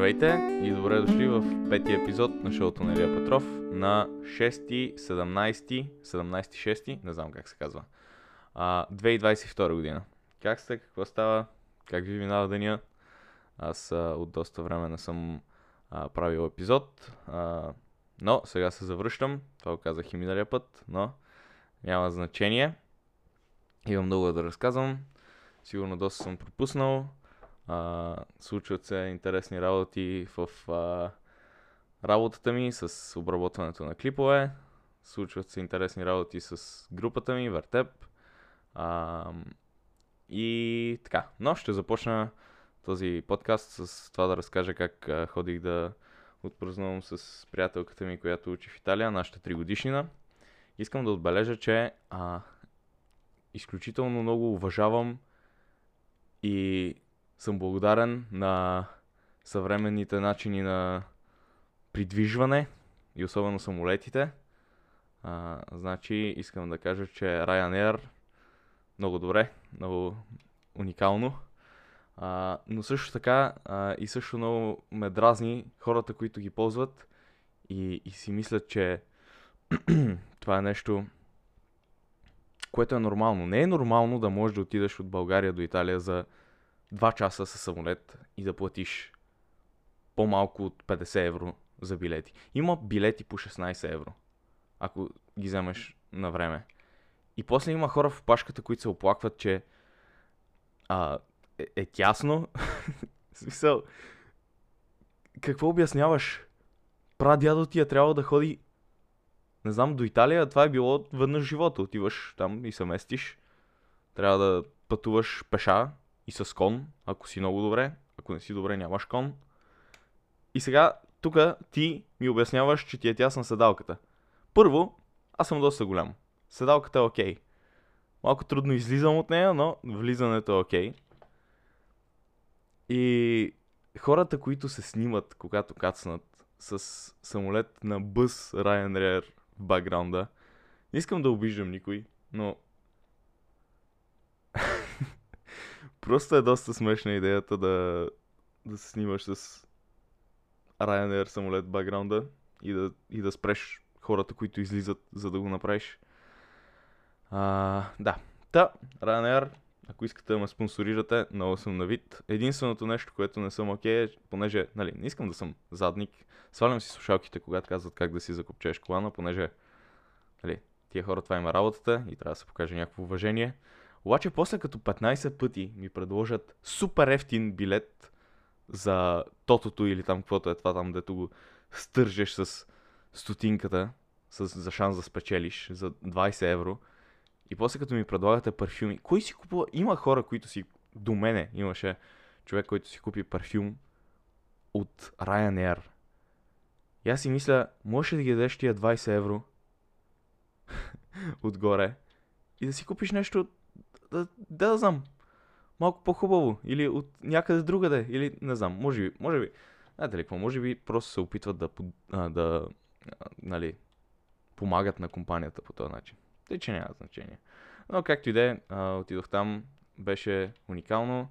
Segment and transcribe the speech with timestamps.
[0.00, 5.90] Здравейте и добре дошли в петия епизод на шоуто на Илия Петров на 6, 17,
[6.02, 7.84] 17, не знам как се казва,
[8.54, 10.02] а, 2022 година.
[10.42, 11.46] Как сте, какво става,
[11.84, 12.80] как ви минава деня?
[13.58, 15.40] Аз от доста време не съм
[15.90, 17.12] правил епизод,
[18.22, 21.12] но сега се завръщам, това казах и миналия път, но
[21.84, 22.74] няма значение.
[23.86, 24.98] Имам много да разказвам,
[25.64, 27.08] сигурно доста съм пропуснал,
[27.70, 31.10] а, случват се интересни работи в а,
[32.08, 34.50] работата ми с обработването на клипове.
[35.02, 37.86] Случват се интересни работи с групата ми, Вертеп.
[38.74, 39.24] А,
[40.28, 41.28] и така.
[41.40, 42.30] Но ще започна
[42.84, 45.92] този подкаст с това да разкажа как а, ходих да
[46.42, 50.06] отпразнувам с приятелката ми, която учи в Италия, нашата тригодишнина.
[50.78, 52.40] Искам да отбележа, че а,
[53.54, 55.18] изключително много уважавам
[56.42, 56.94] и
[57.40, 58.84] съм благодарен на
[59.44, 61.02] съвременните начини на
[61.92, 62.66] придвижване
[63.16, 64.30] и особено самолетите.
[65.22, 68.00] А, значи искам да кажа, че Ryanair
[68.98, 70.16] много добре, много
[70.74, 71.36] уникално.
[72.16, 77.08] А, но също така а, и също много ме дразни хората, които ги ползват
[77.68, 79.02] и, и си мислят, че
[80.40, 81.06] това е нещо,
[82.72, 83.46] което е нормално.
[83.46, 86.24] Не е нормално да можеш да отидеш от България до Италия за
[86.94, 89.12] 2 часа със самолет и да платиш
[90.16, 92.32] по-малко от 50 евро за билети.
[92.54, 94.12] Има билети по 16 евро,
[94.78, 96.66] ако ги вземеш на време.
[97.36, 99.64] И после има хора в пашката, които се оплакват, че
[100.88, 101.18] а,
[101.58, 102.48] е, е тясно.
[103.34, 103.82] смисъл,
[105.40, 106.42] какво обясняваш?
[107.18, 108.60] Прадядо ти е трябвало да ходи,
[109.64, 110.48] не знам, до Италия.
[110.48, 111.82] Това е било веднъж живота.
[111.82, 113.38] Отиваш там и се местиш.
[114.14, 115.90] Трябва да пътуваш пеша
[116.26, 117.92] и с кон, ако си много добре.
[118.18, 119.34] Ако не си добре, нямаш кон.
[120.54, 121.36] И сега, тук
[121.70, 123.96] ти ми обясняваш, че ти е тясна седалката.
[124.54, 125.00] Първо,
[125.38, 126.14] аз съм доста голям.
[126.50, 127.34] Седалката е окей.
[127.34, 127.38] Okay.
[128.24, 130.92] Малко трудно излизам от нея, но влизането е окей.
[130.92, 130.96] Okay.
[132.88, 133.54] И
[133.98, 136.78] хората, които се снимат, когато кацнат с
[137.22, 139.24] самолет на бъс Ryanair
[139.58, 140.26] в бакграунда,
[140.92, 142.56] не искам да обиждам никой, но
[146.00, 148.08] Просто е доста смешна идеята да,
[148.66, 149.66] да се снимаш с
[150.80, 152.24] Ryanair самолет бакграунда
[152.62, 155.98] и да, и да спреш хората, които излизат, за да го направиш.
[157.30, 158.16] А, да.
[158.52, 159.48] Та, Ryanair,
[159.88, 162.22] ако искате да ме спонсорирате, много съм на вид.
[162.28, 166.10] Единственото нещо, което не съм окей, okay, е, понеже, нали, не искам да съм задник,
[166.52, 169.50] свалям си слушалките, когато казват как да си закопчеш колана, понеже,
[170.44, 173.54] нали, тия хора това има работата и трябва да се покаже някакво уважение.
[174.04, 178.12] Обаче после като 15 пъти ми предложат супер ефтин билет
[178.68, 181.30] за тотото или там каквото е това там, дето го
[181.72, 182.66] стържеш с
[183.12, 183.90] стотинката,
[184.30, 186.78] с, за шанс да спечелиш за 20 евро.
[187.50, 189.66] И после като ми предлагате парфюми, кой си купува?
[189.72, 190.64] Има хора, които си,
[190.96, 191.96] до мене имаше
[192.44, 193.76] човек, който си купи парфюм
[194.74, 195.78] от Ryanair.
[197.04, 199.42] И аз си мисля, можеш ли да ги дадеш тия 20 евро
[201.42, 201.94] отгоре
[202.60, 203.48] и да си купиш нещо
[204.12, 205.04] да, да, знам,
[205.80, 206.60] малко по-хубаво.
[206.64, 208.06] Или от някъде другаде.
[208.08, 209.50] Или не знам, може би, може би.
[209.94, 211.68] Знаете ли какво, може би просто се опитват да,
[212.12, 212.68] а, да
[213.42, 213.76] нали,
[214.56, 216.16] помагат на компанията по този начин.
[216.48, 217.38] Тъй, че няма значение.
[217.92, 219.64] Но както и да е, отидох там,
[219.98, 221.28] беше уникално.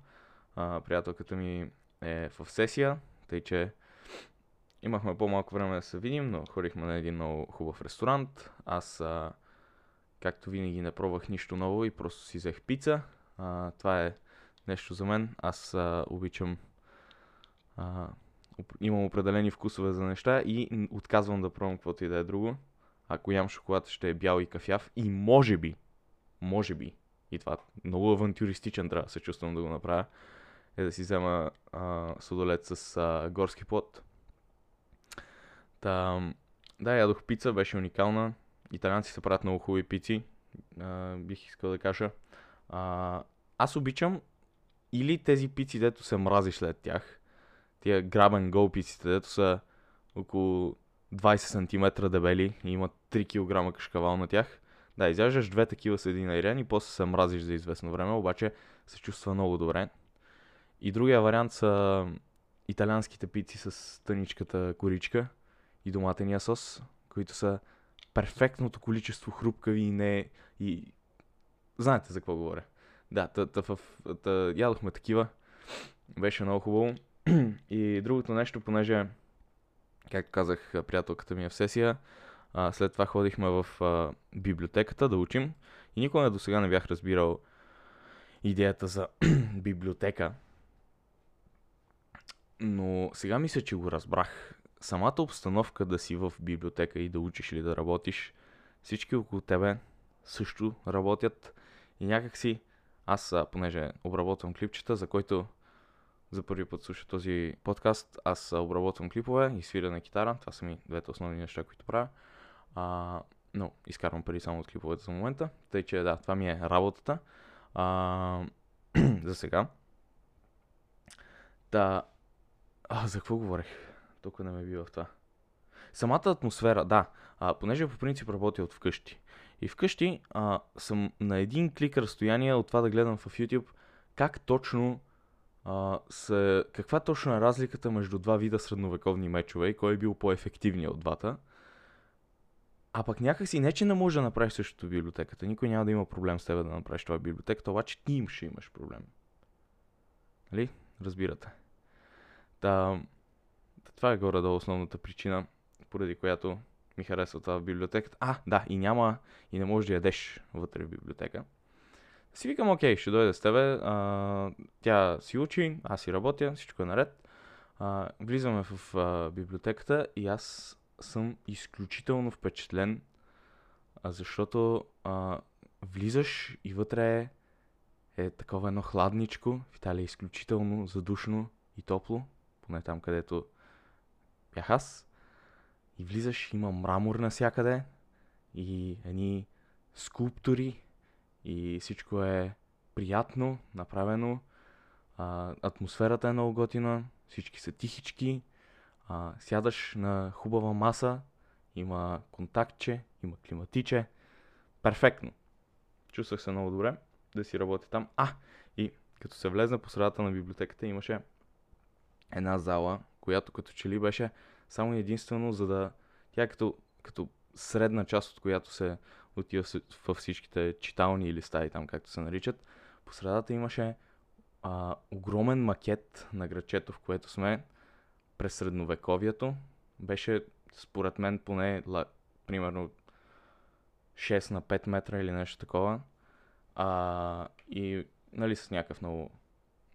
[0.56, 3.72] А, приятелката ми е в сесия, тъй че
[4.82, 8.52] имахме по-малко време да се видим, но ходихме на един много хубав ресторант.
[8.66, 9.32] Аз а,
[10.20, 13.02] Както винаги не пробвах нищо ново и просто си взех пица.
[13.38, 14.16] А, това е
[14.68, 15.36] нещо за мен.
[15.38, 16.58] Аз а, обичам...
[17.78, 18.08] А,
[18.82, 22.56] имам определени вкусове за неща и отказвам да пробвам каквото и да е друго.
[23.10, 24.92] Ако ям шоколад, ще е бял и кафяв.
[24.96, 25.76] И може би,
[26.42, 26.96] може би,
[27.32, 30.06] и това много авантюристичен трябва да се чувствам да го направя,
[30.78, 34.02] е да си взема а, судолет с а, горски плод.
[35.82, 36.22] Та,
[36.80, 38.34] да, ядох пица, беше уникална
[38.74, 40.24] италианците правят много хубави пици,
[40.80, 42.12] а, бих искал да кажа.
[42.70, 43.24] А,
[43.58, 44.22] аз обичам
[44.92, 47.20] или тези пици, дето се мрази след тях,
[47.80, 49.60] тия and go пиците, дето са
[50.16, 50.76] около
[51.14, 54.60] 20 см дебели и имат 3 кг кашкавал на тях.
[54.98, 58.54] Да, изяждаш две такива с един айрен и после се мразиш за известно време, обаче
[58.88, 59.90] се чувства много добре.
[60.82, 62.06] И другия вариант са
[62.68, 65.28] италианските пици с тъничката коричка
[65.86, 67.60] и доматения сос, които са
[68.20, 70.30] перфектното количество хрупкави и не...
[70.60, 70.94] И...
[71.78, 72.64] Знаете за какво говоря.
[73.12, 73.76] Да, та, та, та,
[74.16, 75.28] та, ядохме такива.
[76.20, 76.96] Беше много хубаво.
[77.70, 79.08] и другото нещо, понеже,
[80.12, 81.98] както казах, приятелката ми е в сесия,
[82.54, 85.54] а, след това ходихме в а, библиотеката да учим
[85.96, 87.40] и никога до сега не бях разбирал
[88.44, 89.08] идеята за
[89.56, 90.34] библиотека.
[92.60, 94.60] Но сега мисля, че го разбрах.
[94.82, 98.34] Самата обстановка да си в библиотека и да учиш или да работиш,
[98.84, 99.78] всички около тебе
[100.24, 101.54] също работят
[102.00, 102.62] и някакси
[103.06, 105.46] аз, понеже обработвам клипчета, за който
[106.32, 110.38] за първи път слуша този подкаст, аз обработвам клипове и свиря на китара.
[110.42, 112.08] Това са ми двете основни неща, които правя.
[112.76, 113.22] А,
[113.54, 115.50] но изкарвам пари само от клиповете за момента.
[115.72, 117.18] Тъй, че да, това ми е работата.
[117.74, 118.46] А,
[119.24, 119.68] за сега.
[121.72, 122.04] Да.
[122.90, 123.89] А, за какво говорех?
[124.22, 125.06] Тук не ме бива в това.
[125.94, 127.10] Самата атмосфера, да.
[127.40, 129.20] А, понеже по принцип работя от вкъщи.
[129.62, 133.66] И вкъщи а, съм на един клик разстояние от това да гледам в YouTube
[134.16, 135.00] как точно
[135.66, 140.14] а, се, каква точно е разликата между два вида средновековни мечове и кой е бил
[140.14, 141.38] по-ефективният от двата.
[142.94, 145.48] А пък някакси не, че не може да направиш същото библиотеката.
[145.48, 148.28] Никой няма да има проблем с теб да направиш това в библиотеката, обаче ти им
[148.28, 149.02] ще имаш проблем.
[150.52, 150.70] Нали?
[151.02, 151.48] Разбирате.
[152.60, 153.02] Та,
[153.96, 155.46] това е горе-долу основната причина,
[155.90, 156.60] поради която
[156.98, 158.18] ми харесва това в библиотеката.
[158.20, 159.18] А, да, и няма,
[159.52, 161.44] и не можеш да ядеш вътре в библиотека.
[162.34, 163.80] Си викам, окей, ще дойде с тебе.
[163.82, 164.52] А,
[164.82, 167.28] тя си учи, аз си работя, всичко е наред.
[167.80, 173.02] А, влизаме в а, библиотеката и аз съм изключително впечатлен,
[174.06, 175.40] защото а,
[175.82, 177.30] влизаш и вътре е,
[178.26, 179.62] е такова едно хладничко.
[179.72, 182.24] В Италия е изключително задушно и топло,
[182.62, 183.46] поне там където
[184.56, 185.06] бях аз.
[185.98, 187.84] И влизаш, има мрамор навсякъде
[188.56, 189.48] и едни
[189.94, 190.84] скулптури
[191.44, 192.56] и всичко е
[192.96, 194.40] приятно, направено.
[195.18, 198.42] А, атмосферата е много готина, всички са тихички,
[199.08, 201.22] а, сядаш на хубава маса,
[201.76, 204.06] има контактче, има климатиче.
[204.82, 205.32] Перфектно.
[206.12, 206.96] Чувствах се много добре
[207.36, 208.08] да си работя там.
[208.18, 208.34] А,
[208.78, 211.20] и като се влезна по средата на библиотеката, имаше
[212.32, 214.30] една зала, която като че ли беше
[214.70, 215.92] само единствено за да...
[216.32, 218.98] Тя е като, като средна част, от която се
[219.36, 219.64] отива
[220.08, 222.64] във всичките читални или стаи, там както се наричат.
[223.06, 223.96] По средата имаше
[224.62, 227.64] а, огромен макет на градчето, в което сме
[228.38, 229.56] през средновековието.
[230.00, 232.06] Беше, според мен, поне ла,
[232.46, 232.92] примерно
[234.16, 236.02] 6 на 5 метра или нещо такова.
[236.76, 239.32] А, и нали, с някакъв много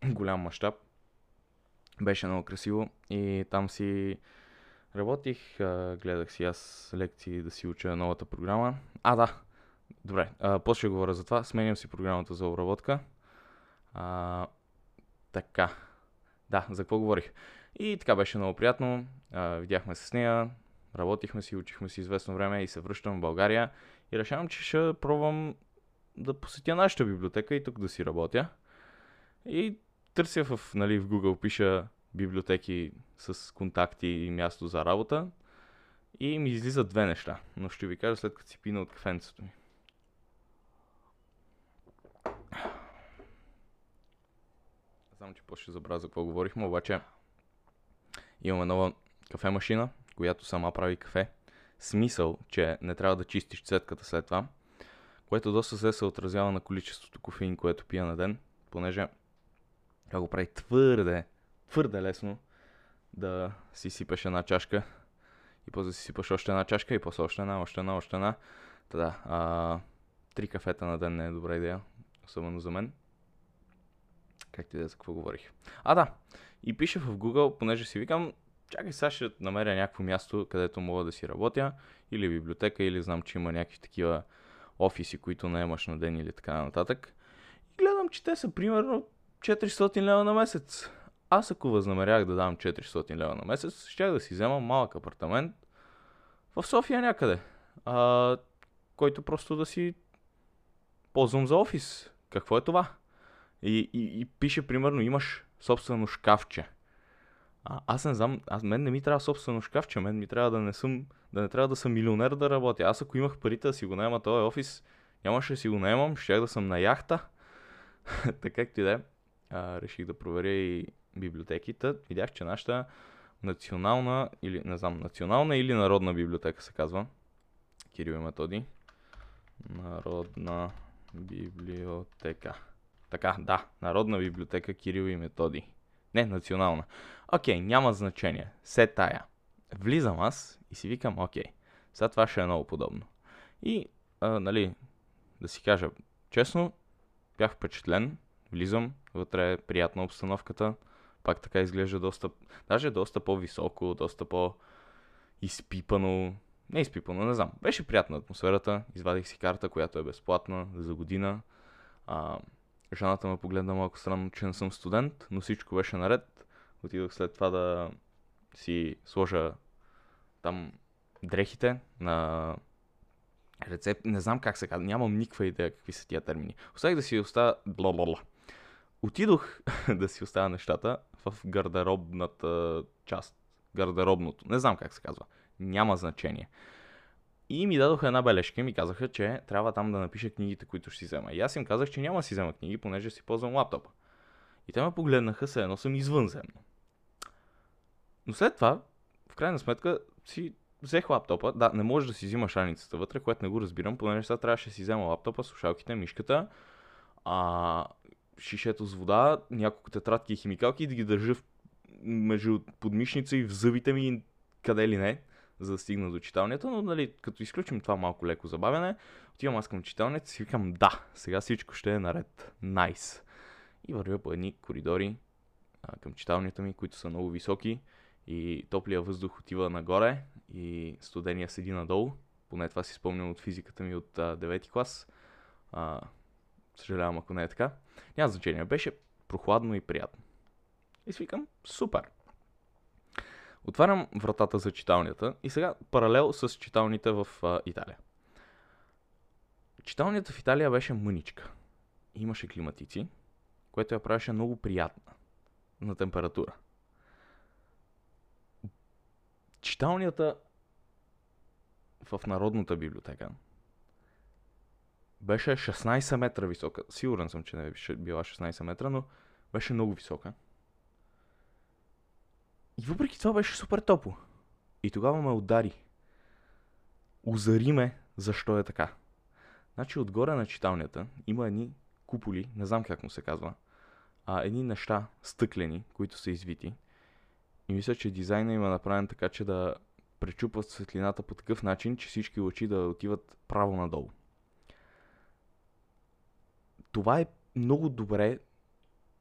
[0.06, 0.74] голям мащаб.
[2.02, 4.18] Беше много красиво и там си
[4.96, 5.58] работих,
[6.00, 8.74] гледах си аз лекции да си уча новата програма.
[9.02, 9.40] А, да,
[10.04, 11.44] добре, а, после говоря за това.
[11.44, 12.98] Сменям си програмата за обработка.
[13.94, 14.46] А,
[15.32, 15.74] така,
[16.50, 17.32] да, за какво говорих?
[17.78, 19.06] И така беше много приятно.
[19.32, 20.50] А, видяхме се с нея,
[20.98, 23.70] работихме си, учихме си известно време и се връщам в България.
[24.12, 25.54] И решавам, че ще пробвам
[26.16, 28.48] да посетя нашата библиотека и тук да си работя.
[29.46, 29.78] И
[30.14, 35.26] търся в, нали, в Google, пиша библиотеки с контакти и място за работа.
[36.20, 39.42] И ми излизат две неща, но ще ви кажа след като си пина от кафенцето
[39.42, 39.52] ми.
[45.16, 47.00] Знам, че после ще забравя за какво говорихме, обаче
[48.42, 48.92] имаме нова
[49.30, 51.30] кафе машина, която сама прави кафе.
[51.78, 54.46] Смисъл, че не трябва да чистиш цетката след това,
[55.26, 58.38] което доста се се отразява на количеството кофеин, което пия на ден,
[58.70, 59.08] понеже
[60.14, 61.24] тя го прави твърде,
[61.68, 62.38] твърде лесно
[63.12, 64.82] да си сипеш една чашка
[65.68, 68.34] и после си сипаш още една чашка и после още една, още една, още една.
[68.88, 69.80] Та да, а,
[70.34, 71.80] три кафета на ден не е добра идея,
[72.24, 72.92] особено за мен.
[74.52, 75.52] Как ти да за какво говорих?
[75.84, 76.14] А, да.
[76.62, 78.32] И пише в Google, понеже си викам,
[78.70, 81.72] чакай сега ще намеря някакво място, където мога да си работя,
[82.10, 84.22] или библиотека, или знам, че има някакви такива
[84.78, 87.14] офиси, които наемаш на ден или така нататък.
[87.72, 89.06] И гледам, че те са примерно
[89.44, 90.90] 400 лева на месец.
[91.30, 95.52] Аз ако възнамерях да дам 400 лева на месец, ще да си взема малък апартамент
[96.56, 97.38] в София някъде,
[97.84, 98.36] а,
[98.96, 99.94] който просто да си
[101.12, 102.10] ползвам за офис.
[102.30, 102.86] Какво е това?
[103.62, 106.68] И, и, и пише, примерно, имаш собствено шкафче.
[107.64, 110.58] А, аз не знам, аз, мен не ми трябва собствено шкафче, мен ми трябва да
[110.58, 112.82] не съм, да не трябва да съм милионер да работя.
[112.82, 114.84] Аз ако имах парите да си го наема този офис,
[115.24, 117.26] нямаше да си го наемам, ще да съм на яхта.
[118.24, 118.98] така както и да е,
[119.54, 121.94] реших да проверя и библиотеките.
[122.08, 122.84] Видях, че нашата
[123.42, 127.06] национална, или не знам, национална или народна библиотека се казва.
[127.92, 128.64] Кирил и Методи.
[129.68, 130.70] Народна
[131.14, 132.54] библиотека.
[133.10, 135.68] Така, да, Народна библиотека Кирил и Методи.
[136.14, 136.84] Не, национална.
[137.32, 138.48] Окей, няма значение.
[138.64, 139.24] Се тая.
[139.78, 141.44] Влизам аз и си викам, окей,
[141.92, 143.06] сега това ще е много подобно.
[143.62, 143.86] И,
[144.20, 144.74] а, нали,
[145.40, 145.90] да си кажа
[146.30, 146.72] честно,
[147.38, 148.18] бях впечатлен,
[148.52, 150.74] влизам, вътре е приятна обстановката,
[151.22, 152.30] пак така изглежда доста,
[152.68, 155.74] даже доста по-високо, доста по-изпипано,
[156.70, 157.52] не изпипано, не знам.
[157.62, 161.40] Беше приятна атмосферата, извадих си карта, която е безплатна за година.
[162.06, 162.38] А,
[162.96, 166.46] жената ме погледна малко странно, че не съм студент, но всичко беше наред.
[166.82, 167.90] Отидох след това да
[168.54, 169.52] си сложа
[170.42, 170.72] там
[171.22, 172.56] дрехите на
[173.68, 176.54] рецепт, не знам как се казва, нямам никаква идея какви са тия термини.
[176.74, 178.20] Оставих да си оставя бла-бла-бла.
[179.04, 183.34] Отидох да си оставя нещата в гардеробната част.
[183.74, 184.48] Гардеробното.
[184.48, 185.24] Не знам как се казва.
[185.60, 186.48] Няма значение.
[187.48, 190.90] И ми дадоха една бележка и ми казаха, че трябва там да напиша книгите, които
[190.90, 191.32] ще си взема.
[191.32, 193.90] И аз им казах, че няма да си взема книги, понеже си ползвам лаптопа.
[194.68, 196.64] И те ме погледнаха, се едно съм извънземно.
[198.26, 198.82] Но след това,
[199.28, 201.52] в крайна сметка, си взех лаптопа.
[201.52, 204.68] Да, не можеш да си взимаш раницата вътре, което не го разбирам, понеже сега трябваше
[204.68, 206.48] да си взема лаптопа, слушалките, мишката,
[207.24, 207.86] а,
[208.38, 211.44] шишето с вода, няколко тетрадки и химикалки и да ги държа в,
[212.02, 214.22] между подмишница и в зъбите ми,
[214.62, 215.20] къде ли не,
[215.60, 218.96] за да стигна до читалнята, но нали, като изключим това малко леко забавяне,
[219.34, 222.52] отивам аз към читалнята и си викам, да, сега всичко ще е наред.
[222.62, 222.98] Найс.
[222.98, 223.22] Nice.
[223.88, 225.16] И вървя по едни коридори
[225.82, 227.80] а, към читалнята ми, които са много високи
[228.26, 230.22] и топлия въздух отива нагоре
[230.54, 232.12] и студения седи надолу.
[232.48, 235.08] Поне това си спомням от физиката ми от а, 9 клас.
[235.72, 236.00] А,
[236.76, 237.72] съжалявам ако не е така.
[238.16, 238.64] Няма значение.
[238.64, 238.92] Беше
[239.28, 240.22] прохладно и приятно.
[241.06, 242.02] И свикам, супер.
[243.64, 247.98] Отварям вратата за читалнята и сега паралел с читалните в а, Италия.
[249.84, 251.52] Читалнята в Италия беше мъничка.
[252.14, 253.08] Имаше климатици,
[253.72, 255.12] което я правеше много приятна
[255.80, 256.52] на температура.
[259.60, 260.36] Читалнията
[262.04, 263.30] в Народната библиотека
[265.24, 266.82] беше 16 метра висока.
[266.88, 269.04] Сигурен съм, че не е била 16 метра, но
[269.52, 270.32] беше много висока.
[272.78, 274.16] И въпреки това беше супер топло.
[274.82, 275.82] И тогава ме удари.
[277.22, 278.94] Озари ме защо е така.
[279.74, 281.74] Значи отгоре на читалнята има едни
[282.06, 283.54] куполи, не знам как му се казва,
[284.26, 286.74] а едни неща стъклени, които са извити.
[287.68, 289.74] И мисля, че дизайна има направен така, че да
[290.20, 294.10] пречупват светлината по такъв начин, че всички лъчи да отиват право надолу.
[296.94, 298.38] Това е много добре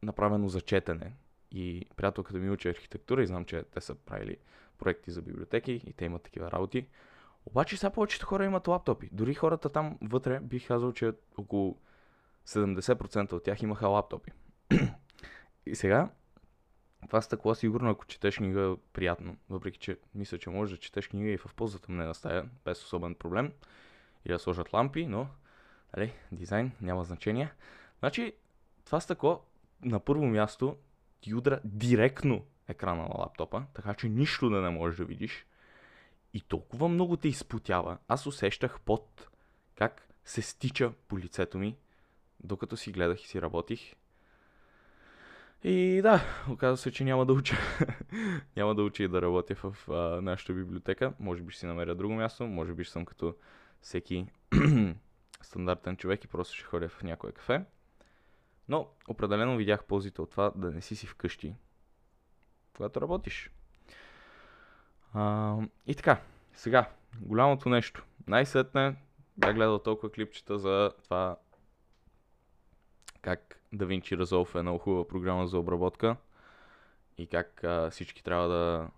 [0.04, 1.14] направено за четене.
[1.52, 4.38] И приятелката ми учи архитектура и знам, че те са правили
[4.78, 6.88] проекти за библиотеки и те имат такива работи.
[7.46, 9.10] Обаче сега повечето хора имат лаптопи.
[9.12, 11.78] Дори хората там вътре бих казал, че около
[12.48, 14.32] 70% от тях имаха лаптопи.
[15.66, 16.10] и сега
[17.08, 19.38] това стъкло сигурно, ако четеш книга, е приятно.
[19.50, 23.54] Въпреки, че мисля, че можеш да четеш книга и в по-затъмнена стая, без особен проблем.
[24.26, 25.28] И да сложат лампи, но
[25.98, 27.52] нали, дизайн няма значение.
[28.00, 28.34] Значи,
[28.86, 29.42] това стъкло
[29.82, 30.78] на първо място
[31.22, 35.46] ти удра директно екрана на лаптопа, така че нищо да не можеш да видиш.
[36.34, 37.98] И толкова много те изпотява.
[38.08, 39.28] Аз усещах под
[39.76, 41.78] как се стича по лицето ми,
[42.44, 43.96] докато си гледах и си работих.
[45.64, 47.58] И да, оказва се, че няма да уча.
[48.56, 51.14] няма да уча и да работя в а, нашата библиотека.
[51.20, 53.36] Може би ще си намеря друго място, може би ще съм като
[53.82, 54.26] всеки
[55.44, 57.66] стандартен човек и просто ще ходя в някое кафе.
[58.70, 61.56] Но определено видях ползите от това да не си си вкъщи,
[62.76, 63.52] когато работиш.
[65.14, 65.58] А,
[65.88, 66.22] и така,
[66.54, 66.90] сега,
[67.22, 68.06] голямото нещо.
[68.28, 68.96] Най-сетне
[69.38, 71.38] бях гледал толкова клипчета за това
[73.22, 76.16] как DaVinci Resolve е много хубава програма за обработка
[77.18, 78.90] и как а, всички трябва да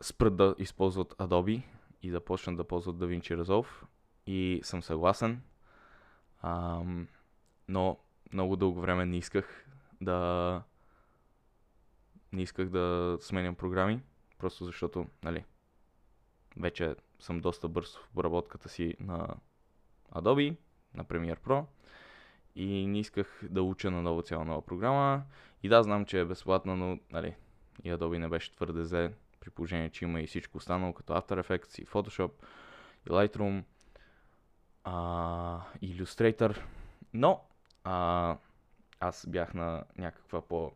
[0.00, 1.62] спрат да използват Adobe
[2.02, 3.86] и да почнат да ползват DaVinci Resolve.
[4.26, 5.42] И съм съгласен.
[6.42, 7.08] Ам,
[7.68, 7.98] но
[8.32, 9.66] много дълго време не исках
[10.00, 10.62] да
[12.32, 14.02] не исках да сменям програми,
[14.38, 15.44] просто защото, нали,
[16.56, 19.28] вече съм доста бърз в обработката си на
[20.14, 20.56] Adobe,
[20.94, 21.64] на Premiere Pro
[22.54, 25.22] и не исках да уча на нова цяла нова програма.
[25.62, 27.36] И да, знам, че е безплатна, но, нали,
[27.84, 31.42] и Adobe не беше твърде зле, при положение, че има и всичко останало, като After
[31.42, 32.30] Effects и Photoshop
[33.06, 33.64] и Lightroom,
[34.84, 36.62] а, Illustrator,
[37.14, 37.44] но
[37.84, 38.36] а,
[39.00, 40.72] аз бях на някаква по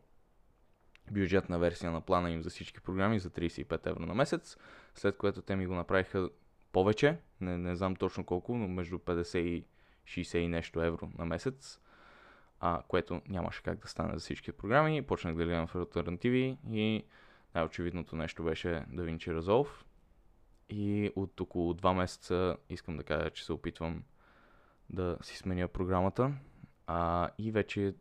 [1.11, 4.57] бюджетна версия на плана им за всички програми за 35 евро на месец,
[4.95, 6.29] след което те ми го направиха
[6.71, 9.65] повече, не, не знам точно колко, но между 50 и
[10.05, 11.79] 60 и нещо евро на месец.
[12.59, 15.01] а, което нямаше как да стане за всички програми.
[15.01, 17.05] Почнах да гледам в альтернативи и
[17.55, 19.67] най-очевидното нещо беше DaVinci Resolve.
[20.69, 24.03] И от около 2 месеца искам да кажа, че се опитвам
[24.89, 26.33] да си сменя програмата.
[26.87, 27.95] А, и вече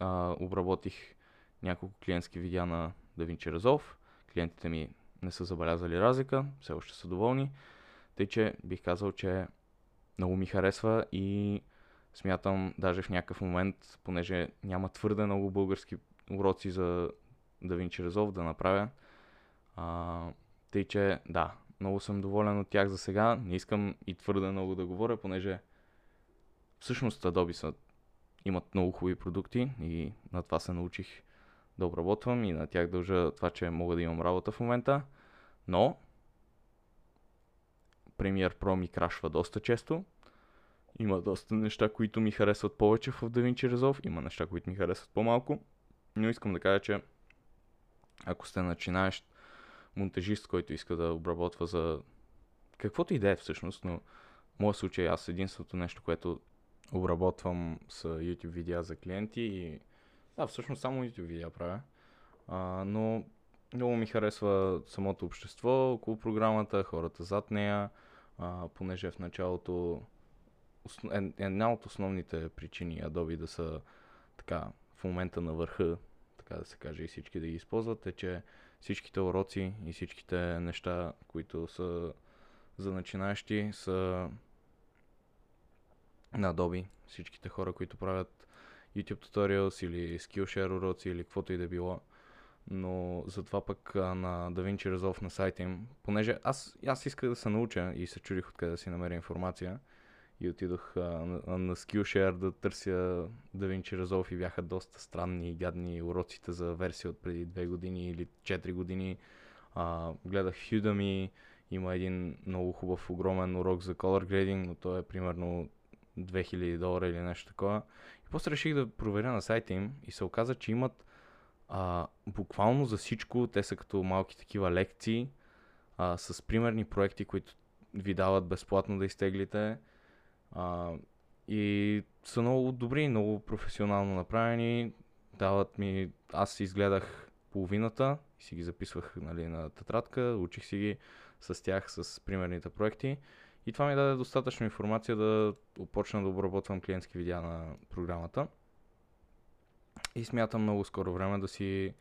[0.00, 1.14] а, обработих
[1.62, 3.82] няколко клиентски видеа на DaVinci Resolve.
[4.32, 4.90] Клиентите ми
[5.22, 7.50] не са забелязали разлика, все още са доволни.
[8.16, 9.46] Тъй, че бих казал, че
[10.18, 11.62] много ми харесва и
[12.14, 15.96] смятам даже в някакъв момент, понеже няма твърде много български
[16.30, 17.10] уроци за
[17.64, 18.88] DaVinci Resolve да направя.
[19.76, 20.26] А,
[20.70, 23.36] тъй, че да, много съм доволен от тях за сега.
[23.36, 25.60] Не искам и твърде много да говоря, понеже
[26.78, 27.72] всъщност Adobe са,
[28.44, 31.22] имат много хубави продукти и на това се научих
[31.78, 35.02] да обработвам и на тях дължа това, че мога да имам работа в момента.
[35.68, 35.96] Но
[38.18, 40.04] Premiere Pro ми крашва доста често.
[40.98, 44.06] Има доста неща, които ми харесват повече в DaVinci Resolve.
[44.06, 45.62] Има неща, които ми харесват по-малко.
[46.16, 47.02] Но искам да кажа, че
[48.24, 49.29] ако сте начинаещ
[50.00, 52.00] монтажист, който иска да обработва за
[52.78, 54.00] каквото и да е всъщност, но
[54.56, 56.40] в моят случай аз единственото нещо, което
[56.92, 59.80] обработвам с YouTube видеа за клиенти и
[60.36, 61.80] да, всъщност само YouTube видеа правя.
[62.48, 63.24] А, но
[63.74, 67.90] много ми харесва самото общество около програмата, хората зад нея,
[68.38, 70.02] а, понеже в началото
[71.12, 73.80] е, една от основните причини Adobe да са
[74.36, 75.96] така в момента на върха,
[76.36, 78.42] така да се каже, и всички да ги използват, е, че
[78.80, 82.12] всичките уроци и всичките неща, които са
[82.78, 84.28] за начинаещи, са
[86.32, 86.86] на Adobe.
[87.06, 88.46] Всичките хора, които правят
[88.96, 92.00] YouTube tutorials или Skillshare уроци или каквото и да било.
[92.70, 97.48] Но затова пък на DaVinci Resolve на сайта им, понеже аз, аз исках да се
[97.48, 99.80] науча и се чудих откъде да си намеря информация
[100.40, 105.54] и отидох а, на, на Skillshare да търся DaVinci Resolve и бяха доста странни и
[105.54, 109.16] гадни уроците за версия от преди 2 години или 4 години.
[109.74, 111.30] А, гледах Udemy,
[111.70, 115.68] има един много хубав, огромен урок за color grading, но той е примерно
[116.18, 117.82] 2000 долара или нещо такова.
[118.26, 121.04] И после реших да проверя на сайта им и се оказа, че имат
[121.68, 125.28] а, буквално за всичко, те са като малки такива лекции
[125.96, 127.54] а, с примерни проекти, които
[127.94, 129.76] ви дават безплатно да изтеглите.
[130.52, 130.92] А,
[131.48, 134.92] и са много добри, много професионално направени.
[135.34, 140.98] Дават ми, аз изгледах половината и си ги записвах нали, на тетрадка, учих си ги
[141.40, 143.18] с тях, с примерните проекти.
[143.66, 145.54] И това ми даде достатъчно информация да
[145.92, 148.46] почна да обработвам клиентски видеа на програмата.
[150.14, 151.94] И смятам много скоро време да си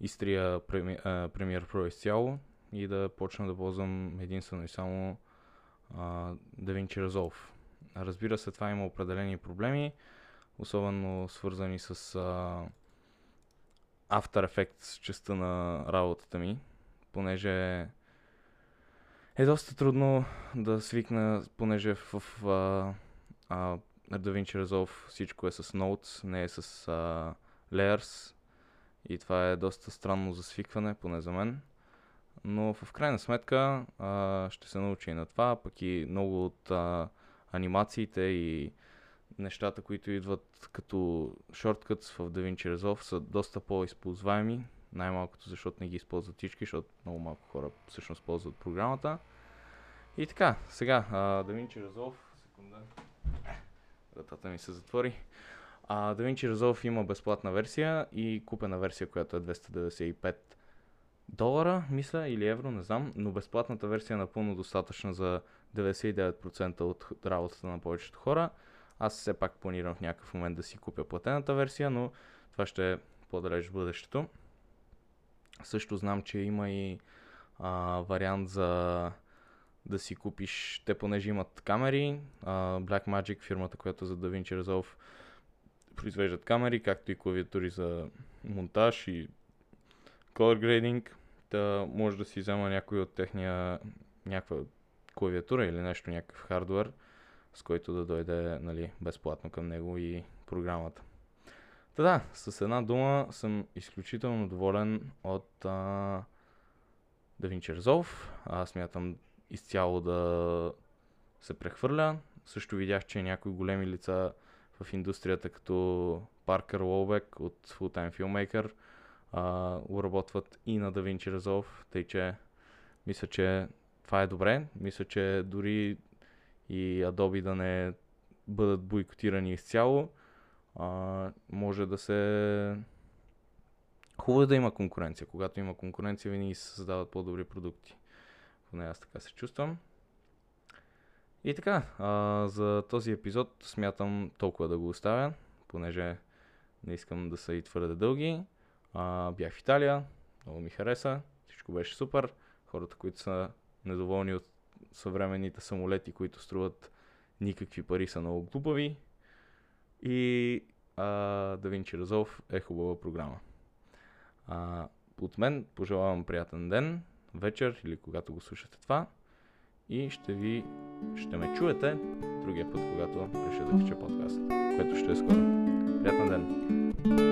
[0.00, 2.38] изтрия Premiere Pro изцяло
[2.72, 5.16] и да почна да ползвам единствено и само
[6.60, 7.34] DaVinci Resolve.
[7.96, 9.92] Разбира се, това има определени проблеми,
[10.58, 12.68] особено свързани с uh,
[14.10, 16.58] After Effects частта на работата ми,
[17.12, 17.88] понеже
[19.36, 22.94] е доста трудно да свикна, понеже в, в а,
[23.48, 23.78] а,
[24.18, 27.34] DaVinci Resolve всичко е с Notes, не е с а,
[27.72, 28.34] Layers
[29.08, 31.60] и това е доста странно за свикване, поне за мен.
[32.44, 36.70] Но в крайна сметка а, ще се научи и на това, пък и много от
[36.70, 37.08] а,
[37.52, 38.72] анимациите и
[39.38, 40.96] нещата, които идват като
[41.50, 47.18] shortcuts в DaVinci Resolve са доста по-използваеми, най-малкото защото не ги използват всички, защото много
[47.18, 49.18] малко хора всъщност ползват програмата.
[50.16, 52.76] И така, сега, uh, DaVinci Resolve, секунда,
[54.16, 55.20] вратата ми се затвори.
[55.90, 60.36] Uh, DaVinci Resolve има безплатна версия и купена версия, която е 295
[61.28, 65.40] долара, мисля, или евро, не знам, но безплатната версия е напълно достатъчна за
[65.76, 68.50] 99% от работата на повечето хора.
[68.98, 72.12] Аз все пак планирам в някакъв момент да си купя платената версия, но
[72.52, 72.98] това ще е
[73.30, 74.26] по-далеч в бъдещето.
[75.62, 76.98] Също знам, че има и
[77.58, 79.10] а, вариант за
[79.86, 84.86] да си купиш, те понеже имат камери, а, Blackmagic, фирмата, която за DaVinci Resolve
[85.96, 88.08] произвеждат камери, както и клавиатури за
[88.44, 89.28] монтаж и
[90.34, 91.10] color grading,
[91.50, 93.78] да може да си взема някой от техния
[94.26, 94.56] някаква
[95.14, 96.92] клавиатура или нещо, някакъв хардвер,
[97.54, 101.02] с който да дойде нали, безплатно към него и програмата.
[101.94, 106.22] Та да, с една дума съм изключително доволен от а,
[107.42, 108.06] DaVinci.
[108.44, 109.16] Аз смятам
[109.50, 110.72] изцяло да
[111.40, 112.16] се прехвърля.
[112.46, 114.32] Също видях, че някои големи лица
[114.80, 118.70] в индустрията, като Паркър Лоубек от Fulltime Filmmaker,
[119.32, 122.34] а, уработват и на DaVinci Resolve, тъй че
[123.06, 123.68] мисля, че
[124.04, 124.66] това е добре.
[124.80, 125.98] Мисля, че дори
[126.68, 127.92] и Adobe да не
[128.48, 130.08] бъдат бойкотирани изцяло,
[130.76, 132.76] а, може да се...
[134.20, 135.26] Хубаво е да има конкуренция.
[135.26, 137.96] Когато има конкуренция, винаги се създават по-добри продукти.
[138.70, 139.78] Поне аз така се чувствам.
[141.44, 145.32] И така, а, за този епизод смятам толкова да го оставя,
[145.68, 146.18] понеже
[146.84, 148.42] не искам да са и твърде дълги.
[148.94, 150.04] А, бях в Италия,
[150.46, 152.32] много ми хареса, всичко беше супер.
[152.66, 153.50] Хората, които са
[153.84, 154.46] недоволни от
[154.92, 156.92] съвременните самолети, които струват
[157.40, 158.96] никакви пари, са много глупави.
[160.02, 160.64] И
[160.96, 163.40] а, Винчи Резолв е хубава програма.
[164.46, 164.88] А,
[165.20, 167.02] от мен пожелавам приятен ден,
[167.34, 169.06] вечер или когато го слушате това.
[169.88, 170.64] И ще ви,
[171.16, 171.98] ще ме чуете
[172.44, 174.40] другия път, когато реша да кача подкаст,
[174.76, 175.38] което ще е скоро.
[176.02, 177.31] Приятен ден!